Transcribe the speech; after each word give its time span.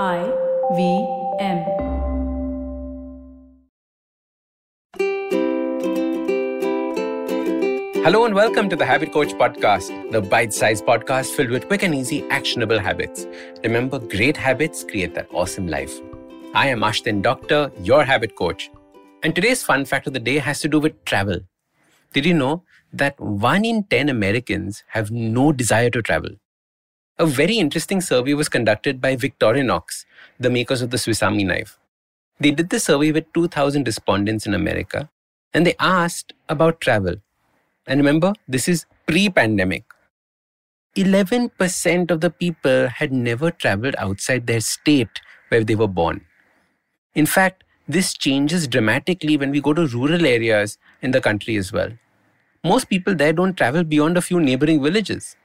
I 0.00 0.24
V 0.74 1.06
M. 1.38 1.58
Hello 8.02 8.24
and 8.24 8.34
welcome 8.34 8.70
to 8.70 8.76
the 8.76 8.86
Habit 8.86 9.12
Coach 9.12 9.34
Podcast, 9.34 10.10
the 10.10 10.22
bite 10.22 10.54
sized 10.54 10.86
podcast 10.86 11.32
filled 11.32 11.50
with 11.50 11.66
quick 11.66 11.82
and 11.82 11.94
easy 11.94 12.24
actionable 12.30 12.78
habits. 12.78 13.26
Remember, 13.62 13.98
great 13.98 14.38
habits 14.38 14.82
create 14.82 15.14
that 15.14 15.28
awesome 15.30 15.68
life. 15.68 16.00
I 16.54 16.68
am 16.68 16.80
Ashdin 16.80 17.20
Doctor, 17.20 17.70
your 17.82 18.02
habit 18.02 18.34
coach. 18.34 18.70
And 19.22 19.34
today's 19.34 19.62
fun 19.62 19.84
fact 19.84 20.06
of 20.06 20.14
the 20.14 20.20
day 20.20 20.38
has 20.38 20.60
to 20.60 20.68
do 20.68 20.80
with 20.80 21.04
travel. 21.04 21.40
Did 22.14 22.24
you 22.24 22.32
know 22.32 22.64
that 22.94 23.20
one 23.20 23.66
in 23.66 23.84
10 23.84 24.08
Americans 24.08 24.84
have 24.88 25.10
no 25.10 25.52
desire 25.52 25.90
to 25.90 26.00
travel? 26.00 26.30
A 27.18 27.26
very 27.26 27.58
interesting 27.58 28.00
survey 28.00 28.34
was 28.34 28.48
conducted 28.48 29.00
by 29.00 29.16
Victorinox, 29.16 30.06
the 30.40 30.50
makers 30.50 30.80
of 30.80 30.90
the 30.90 30.98
Swiss 30.98 31.22
Army 31.22 31.44
knife. 31.44 31.78
They 32.40 32.50
did 32.50 32.70
the 32.70 32.80
survey 32.80 33.12
with 33.12 33.32
2,000 33.34 33.86
respondents 33.86 34.46
in 34.46 34.54
America 34.54 35.10
and 35.52 35.66
they 35.66 35.74
asked 35.78 36.32
about 36.48 36.80
travel. 36.80 37.16
And 37.86 38.00
remember, 38.00 38.32
this 38.48 38.66
is 38.66 38.86
pre 39.06 39.28
pandemic. 39.28 39.84
11% 40.96 42.10
of 42.10 42.20
the 42.20 42.30
people 42.30 42.88
had 42.88 43.12
never 43.12 43.50
traveled 43.50 43.94
outside 43.98 44.46
their 44.46 44.60
state 44.60 45.20
where 45.48 45.64
they 45.64 45.74
were 45.74 45.88
born. 45.88 46.24
In 47.14 47.26
fact, 47.26 47.64
this 47.88 48.14
changes 48.14 48.66
dramatically 48.66 49.36
when 49.36 49.50
we 49.50 49.60
go 49.60 49.72
to 49.74 49.86
rural 49.86 50.26
areas 50.26 50.78
in 51.02 51.10
the 51.10 51.20
country 51.20 51.56
as 51.56 51.72
well. 51.72 51.90
Most 52.64 52.88
people 52.88 53.14
there 53.14 53.32
don't 53.32 53.56
travel 53.56 53.84
beyond 53.84 54.16
a 54.16 54.22
few 54.22 54.40
neighboring 54.40 54.82
villages. 54.82 55.36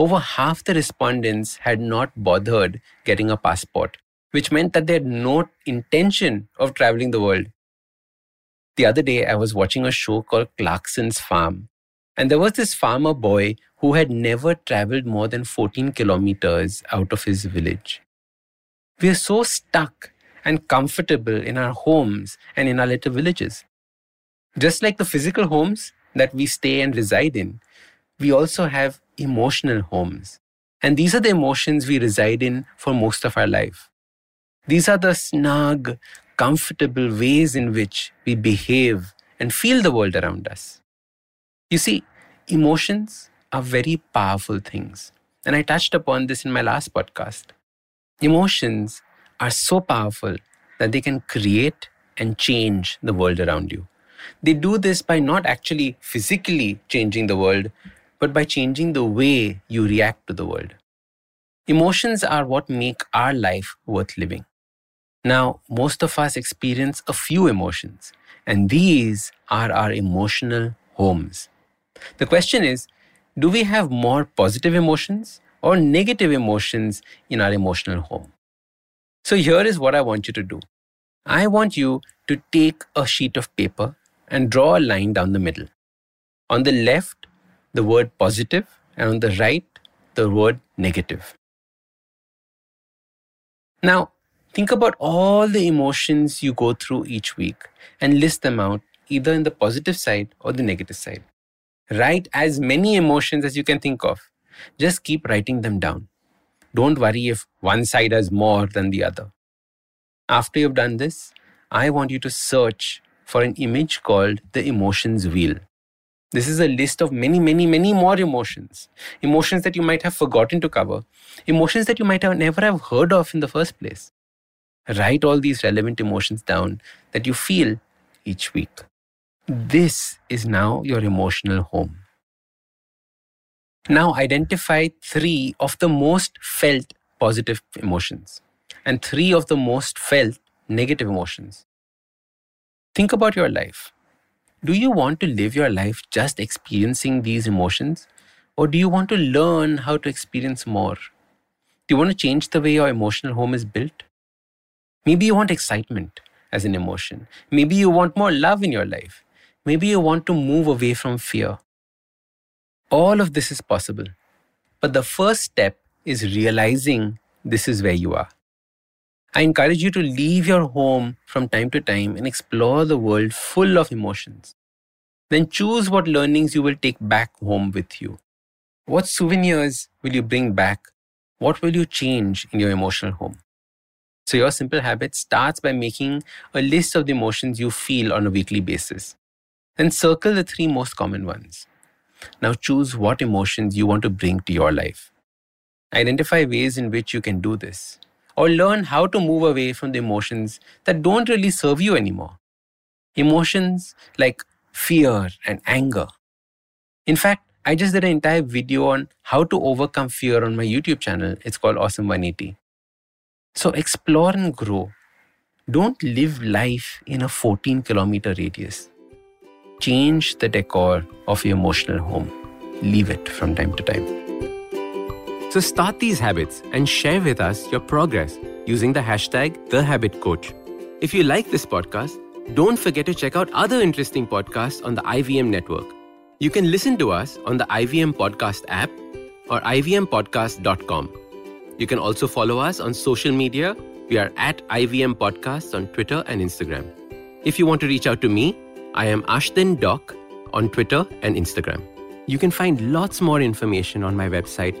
Over 0.00 0.18
half 0.18 0.64
the 0.64 0.72
respondents 0.72 1.56
had 1.56 1.78
not 1.78 2.12
bothered 2.16 2.80
getting 3.04 3.30
a 3.30 3.36
passport, 3.36 3.98
which 4.30 4.50
meant 4.50 4.72
that 4.72 4.86
they 4.86 4.94
had 4.94 5.04
no 5.04 5.50
intention 5.66 6.48
of 6.58 6.72
traveling 6.72 7.10
the 7.10 7.20
world. 7.20 7.48
The 8.76 8.86
other 8.86 9.02
day, 9.02 9.26
I 9.26 9.34
was 9.34 9.54
watching 9.54 9.84
a 9.84 9.90
show 9.90 10.22
called 10.22 10.48
Clarkson's 10.56 11.20
Farm, 11.20 11.68
and 12.16 12.30
there 12.30 12.38
was 12.38 12.52
this 12.52 12.72
farmer 12.72 13.12
boy 13.12 13.56
who 13.80 13.92
had 13.92 14.10
never 14.10 14.54
traveled 14.54 15.04
more 15.04 15.28
than 15.28 15.44
14 15.44 15.92
kilometers 15.92 16.82
out 16.90 17.12
of 17.12 17.24
his 17.24 17.44
village. 17.44 18.00
We 19.02 19.10
are 19.10 19.22
so 19.28 19.42
stuck 19.42 20.12
and 20.46 20.66
comfortable 20.66 21.36
in 21.36 21.58
our 21.58 21.74
homes 21.74 22.38
and 22.56 22.70
in 22.70 22.80
our 22.80 22.86
little 22.86 23.12
villages. 23.12 23.66
Just 24.58 24.82
like 24.82 24.96
the 24.96 25.04
physical 25.04 25.48
homes 25.48 25.92
that 26.14 26.34
we 26.34 26.46
stay 26.46 26.80
and 26.80 26.96
reside 26.96 27.36
in, 27.36 27.60
we 28.18 28.32
also 28.32 28.66
have 28.66 28.98
emotional 29.20 29.82
homes. 29.82 30.40
And 30.82 30.96
these 30.96 31.14
are 31.14 31.20
the 31.20 31.28
emotions 31.30 31.86
we 31.86 31.98
reside 31.98 32.42
in 32.42 32.66
for 32.76 32.94
most 32.94 33.24
of 33.24 33.36
our 33.36 33.46
life. 33.46 33.90
These 34.66 34.88
are 34.88 34.98
the 34.98 35.14
snug, 35.14 35.98
comfortable 36.36 37.10
ways 37.10 37.54
in 37.54 37.72
which 37.72 38.12
we 38.24 38.34
behave 38.34 39.14
and 39.38 39.52
feel 39.52 39.82
the 39.82 39.92
world 39.92 40.16
around 40.16 40.48
us. 40.48 40.80
You 41.70 41.78
see, 41.78 42.04
emotions 42.48 43.30
are 43.52 43.62
very 43.62 43.98
powerful 44.12 44.58
things. 44.60 45.12
And 45.44 45.56
I 45.56 45.62
touched 45.62 45.94
upon 45.94 46.26
this 46.26 46.44
in 46.44 46.52
my 46.52 46.62
last 46.62 46.92
podcast. 46.92 47.46
Emotions 48.20 49.02
are 49.40 49.50
so 49.50 49.80
powerful 49.80 50.36
that 50.78 50.92
they 50.92 51.00
can 51.00 51.20
create 51.20 51.88
and 52.16 52.36
change 52.38 52.98
the 53.02 53.14
world 53.14 53.40
around 53.40 53.72
you. 53.72 53.86
They 54.42 54.54
do 54.54 54.78
this 54.78 55.02
by 55.02 55.18
not 55.18 55.46
actually 55.46 55.96
physically 56.00 56.78
changing 56.88 57.26
the 57.26 57.36
world, 57.36 57.70
but 58.20 58.32
by 58.32 58.44
changing 58.44 58.92
the 58.92 59.04
way 59.04 59.60
you 59.68 59.86
react 59.86 60.26
to 60.26 60.32
the 60.32 60.46
world. 60.46 60.74
Emotions 61.66 62.22
are 62.22 62.44
what 62.44 62.68
make 62.68 63.02
our 63.14 63.32
life 63.32 63.76
worth 63.86 64.16
living. 64.18 64.44
Now, 65.24 65.60
most 65.68 66.02
of 66.02 66.18
us 66.18 66.36
experience 66.36 67.02
a 67.06 67.12
few 67.12 67.46
emotions, 67.46 68.12
and 68.46 68.70
these 68.70 69.32
are 69.48 69.70
our 69.72 69.92
emotional 69.92 70.74
homes. 70.94 71.48
The 72.18 72.26
question 72.26 72.64
is 72.64 72.86
do 73.38 73.48
we 73.48 73.62
have 73.64 73.90
more 73.90 74.24
positive 74.24 74.74
emotions 74.74 75.40
or 75.62 75.76
negative 75.76 76.32
emotions 76.32 77.02
in 77.28 77.40
our 77.40 77.52
emotional 77.52 78.00
home? 78.00 78.32
So, 79.24 79.36
here 79.36 79.60
is 79.60 79.78
what 79.78 79.94
I 79.94 80.00
want 80.00 80.26
you 80.26 80.32
to 80.32 80.42
do 80.42 80.60
I 81.26 81.46
want 81.46 81.76
you 81.76 82.00
to 82.28 82.42
take 82.50 82.84
a 82.96 83.06
sheet 83.06 83.36
of 83.36 83.54
paper 83.56 83.96
and 84.28 84.50
draw 84.50 84.78
a 84.78 84.80
line 84.80 85.12
down 85.12 85.32
the 85.32 85.38
middle. 85.38 85.66
On 86.48 86.62
the 86.62 86.72
left, 86.72 87.26
the 87.72 87.82
word 87.82 88.10
positive, 88.18 88.66
and 88.96 89.08
on 89.08 89.20
the 89.20 89.30
right, 89.36 89.64
the 90.14 90.28
word 90.28 90.60
negative. 90.76 91.34
Now, 93.82 94.10
think 94.52 94.70
about 94.70 94.94
all 94.98 95.48
the 95.48 95.66
emotions 95.66 96.42
you 96.42 96.52
go 96.52 96.74
through 96.74 97.06
each 97.06 97.36
week 97.36 97.68
and 98.00 98.20
list 98.20 98.42
them 98.42 98.60
out 98.60 98.82
either 99.08 99.32
in 99.32 99.42
the 99.42 99.50
positive 99.50 99.96
side 99.96 100.34
or 100.40 100.52
the 100.52 100.62
negative 100.62 100.96
side. 100.96 101.24
Write 101.90 102.28
as 102.32 102.60
many 102.60 102.94
emotions 102.94 103.44
as 103.44 103.56
you 103.56 103.64
can 103.64 103.80
think 103.80 104.04
of. 104.04 104.20
Just 104.78 105.02
keep 105.02 105.26
writing 105.28 105.62
them 105.62 105.78
down. 105.80 106.08
Don't 106.74 106.98
worry 106.98 107.28
if 107.28 107.46
one 107.60 107.84
side 107.84 108.12
has 108.12 108.30
more 108.30 108.66
than 108.66 108.90
the 108.90 109.02
other. 109.02 109.32
After 110.28 110.60
you've 110.60 110.74
done 110.74 110.98
this, 110.98 111.32
I 111.70 111.90
want 111.90 112.10
you 112.10 112.20
to 112.20 112.30
search 112.30 113.02
for 113.24 113.42
an 113.42 113.54
image 113.54 114.02
called 114.02 114.40
the 114.52 114.64
emotions 114.64 115.26
wheel. 115.26 115.56
This 116.32 116.46
is 116.46 116.60
a 116.60 116.68
list 116.68 117.00
of 117.02 117.10
many, 117.10 117.40
many, 117.40 117.66
many 117.66 117.92
more 117.92 118.18
emotions. 118.18 118.88
Emotions 119.20 119.64
that 119.64 119.74
you 119.74 119.82
might 119.82 120.02
have 120.02 120.14
forgotten 120.14 120.60
to 120.60 120.68
cover. 120.68 121.02
Emotions 121.46 121.86
that 121.86 121.98
you 121.98 122.04
might 122.04 122.22
have 122.22 122.36
never 122.36 122.60
have 122.60 122.80
heard 122.82 123.12
of 123.12 123.34
in 123.34 123.40
the 123.40 123.48
first 123.48 123.78
place. 123.78 124.12
Write 124.96 125.24
all 125.24 125.40
these 125.40 125.64
relevant 125.64 125.98
emotions 125.98 126.42
down 126.42 126.80
that 127.12 127.26
you 127.26 127.34
feel 127.34 127.80
each 128.24 128.54
week. 128.54 128.70
This 129.48 130.18
is 130.28 130.46
now 130.46 130.82
your 130.84 131.00
emotional 131.00 131.62
home. 131.64 131.96
Now 133.88 134.14
identify 134.14 134.88
three 135.02 135.56
of 135.58 135.76
the 135.80 135.88
most 135.88 136.38
felt 136.40 136.92
positive 137.18 137.60
emotions 137.76 138.40
and 138.86 139.02
three 139.02 139.32
of 139.32 139.46
the 139.46 139.56
most 139.56 139.98
felt 139.98 140.38
negative 140.68 141.08
emotions. 141.08 141.66
Think 142.94 143.12
about 143.12 143.34
your 143.34 143.48
life. 143.48 143.92
Do 144.62 144.74
you 144.74 144.90
want 144.90 145.20
to 145.20 145.26
live 145.26 145.56
your 145.56 145.70
life 145.70 146.02
just 146.10 146.38
experiencing 146.38 147.22
these 147.22 147.46
emotions? 147.46 148.06
Or 148.56 148.66
do 148.66 148.76
you 148.76 148.90
want 148.90 149.08
to 149.08 149.16
learn 149.16 149.78
how 149.78 149.96
to 149.96 150.08
experience 150.08 150.66
more? 150.66 150.96
Do 150.96 151.94
you 151.94 151.96
want 151.96 152.10
to 152.10 152.16
change 152.16 152.50
the 152.50 152.60
way 152.60 152.72
your 152.72 152.88
emotional 152.88 153.32
home 153.32 153.54
is 153.54 153.64
built? 153.64 154.02
Maybe 155.06 155.24
you 155.24 155.34
want 155.34 155.50
excitement 155.50 156.20
as 156.52 156.66
an 156.66 156.74
emotion. 156.74 157.26
Maybe 157.50 157.74
you 157.74 157.88
want 157.88 158.18
more 158.18 158.30
love 158.30 158.62
in 158.62 158.70
your 158.70 158.84
life. 158.84 159.24
Maybe 159.64 159.86
you 159.86 159.98
want 159.98 160.26
to 160.26 160.34
move 160.34 160.66
away 160.66 160.92
from 160.92 161.16
fear. 161.16 161.58
All 162.90 163.22
of 163.22 163.32
this 163.32 163.50
is 163.50 163.62
possible. 163.62 164.08
But 164.80 164.92
the 164.92 165.02
first 165.02 165.40
step 165.40 165.78
is 166.04 166.22
realizing 166.36 167.18
this 167.46 167.66
is 167.66 167.82
where 167.82 167.92
you 167.92 168.12
are. 168.12 168.28
I 169.32 169.42
encourage 169.42 169.82
you 169.82 169.92
to 169.92 170.00
leave 170.00 170.48
your 170.48 170.66
home 170.66 171.16
from 171.24 171.48
time 171.48 171.70
to 171.70 171.80
time 171.80 172.16
and 172.16 172.26
explore 172.26 172.84
the 172.84 172.98
world 172.98 173.32
full 173.32 173.78
of 173.78 173.92
emotions. 173.92 174.56
Then 175.30 175.48
choose 175.48 175.88
what 175.88 176.08
learnings 176.08 176.54
you 176.56 176.62
will 176.62 176.74
take 176.74 176.96
back 177.00 177.38
home 177.38 177.70
with 177.70 178.02
you. 178.02 178.18
What 178.86 179.06
souvenirs 179.06 179.88
will 180.02 180.14
you 180.14 180.22
bring 180.22 180.54
back? 180.54 180.80
What 181.38 181.62
will 181.62 181.76
you 181.76 181.86
change 181.86 182.48
in 182.50 182.58
your 182.58 182.70
emotional 182.72 183.12
home? 183.12 183.38
So, 184.26 184.36
your 184.36 184.50
simple 184.50 184.80
habit 184.80 185.14
starts 185.14 185.60
by 185.60 185.72
making 185.72 186.24
a 186.52 186.60
list 186.60 186.96
of 186.96 187.06
the 187.06 187.12
emotions 187.12 187.60
you 187.60 187.70
feel 187.70 188.12
on 188.12 188.26
a 188.26 188.30
weekly 188.30 188.60
basis. 188.60 189.16
Then 189.76 189.92
circle 189.92 190.34
the 190.34 190.44
three 190.44 190.66
most 190.66 190.94
common 190.94 191.24
ones. 191.24 191.66
Now, 192.42 192.54
choose 192.54 192.96
what 192.96 193.22
emotions 193.22 193.76
you 193.76 193.86
want 193.86 194.02
to 194.02 194.10
bring 194.10 194.40
to 194.40 194.52
your 194.52 194.72
life. 194.72 195.12
Identify 195.94 196.44
ways 196.44 196.76
in 196.78 196.90
which 196.90 197.14
you 197.14 197.20
can 197.20 197.40
do 197.40 197.56
this 197.56 197.98
or 198.36 198.48
learn 198.48 198.84
how 198.84 199.06
to 199.06 199.20
move 199.20 199.42
away 199.42 199.72
from 199.72 199.92
the 199.92 199.98
emotions 199.98 200.60
that 200.84 201.02
don't 201.02 201.28
really 201.28 201.50
serve 201.50 201.80
you 201.80 201.96
anymore. 201.96 202.38
Emotions 203.16 203.94
like 204.18 204.42
fear 204.72 205.28
and 205.46 205.60
anger. 205.66 206.06
In 207.06 207.16
fact, 207.16 207.50
I 207.64 207.74
just 207.74 207.92
did 207.92 208.04
an 208.04 208.10
entire 208.10 208.42
video 208.42 208.88
on 208.88 209.08
how 209.22 209.44
to 209.44 209.60
overcome 209.60 210.08
fear 210.08 210.44
on 210.44 210.56
my 210.56 210.64
YouTube 210.64 211.00
channel. 211.00 211.36
It's 211.44 211.58
called 211.58 211.76
Awesome 211.76 212.08
180. 212.08 212.56
So 213.54 213.70
explore 213.70 214.30
and 214.30 214.56
grow. 214.56 214.92
Don't 215.70 216.02
live 216.02 216.42
life 216.42 217.02
in 217.06 217.22
a 217.22 217.28
14 217.28 217.82
kilometer 217.82 218.34
radius. 218.38 218.88
Change 219.80 220.36
the 220.36 220.48
decor 220.48 221.04
of 221.28 221.44
your 221.44 221.56
emotional 221.56 221.98
home. 221.98 222.30
Leave 222.82 223.10
it 223.10 223.28
from 223.28 223.54
time 223.54 223.74
to 223.74 223.82
time. 223.82 224.19
So 225.50 225.58
start 225.58 225.98
these 225.98 226.20
habits 226.20 226.62
and 226.72 226.88
share 226.88 227.20
with 227.20 227.40
us 227.40 227.68
your 227.72 227.80
progress 227.80 228.38
using 228.66 228.92
the 228.92 229.00
hashtag 229.00 229.56
TheHabitCoach. 229.68 230.54
If 231.00 231.12
you 231.12 231.24
like 231.24 231.50
this 231.50 231.66
podcast, 231.66 232.16
don't 232.54 232.78
forget 232.78 233.04
to 233.06 233.14
check 233.14 233.34
out 233.34 233.50
other 233.52 233.80
interesting 233.80 234.28
podcasts 234.28 234.84
on 234.84 234.94
the 234.94 235.02
IVM 235.02 235.48
network. 235.48 235.86
You 236.38 236.50
can 236.50 236.70
listen 236.70 236.96
to 236.98 237.10
us 237.10 237.36
on 237.46 237.56
the 237.56 237.64
IVM 237.64 238.12
Podcast 238.12 238.64
app 238.68 238.90
or 239.48 239.60
ivmpodcast.com. 239.62 241.10
You 241.78 241.86
can 241.88 241.98
also 241.98 242.28
follow 242.28 242.58
us 242.58 242.78
on 242.78 242.94
social 242.94 243.32
media. 243.32 243.74
We 244.08 244.18
are 244.18 244.30
at 244.36 244.64
IVM 244.68 245.14
Podcasts 245.14 245.74
on 245.74 245.88
Twitter 245.88 246.22
and 246.28 246.40
Instagram. 246.40 246.88
If 247.42 247.58
you 247.58 247.66
want 247.66 247.80
to 247.80 247.88
reach 247.88 248.06
out 248.06 248.20
to 248.20 248.28
me, 248.28 248.56
I 248.94 249.06
am 249.06 249.24
Ashdin 249.24 249.80
Doc 249.80 250.14
on 250.52 250.68
Twitter 250.68 251.04
and 251.22 251.34
Instagram. 251.34 251.82
You 252.28 252.38
can 252.38 252.52
find 252.52 252.92
lots 252.92 253.20
more 253.20 253.40
information 253.40 254.04
on 254.04 254.16
my 254.16 254.28
website 254.28 254.80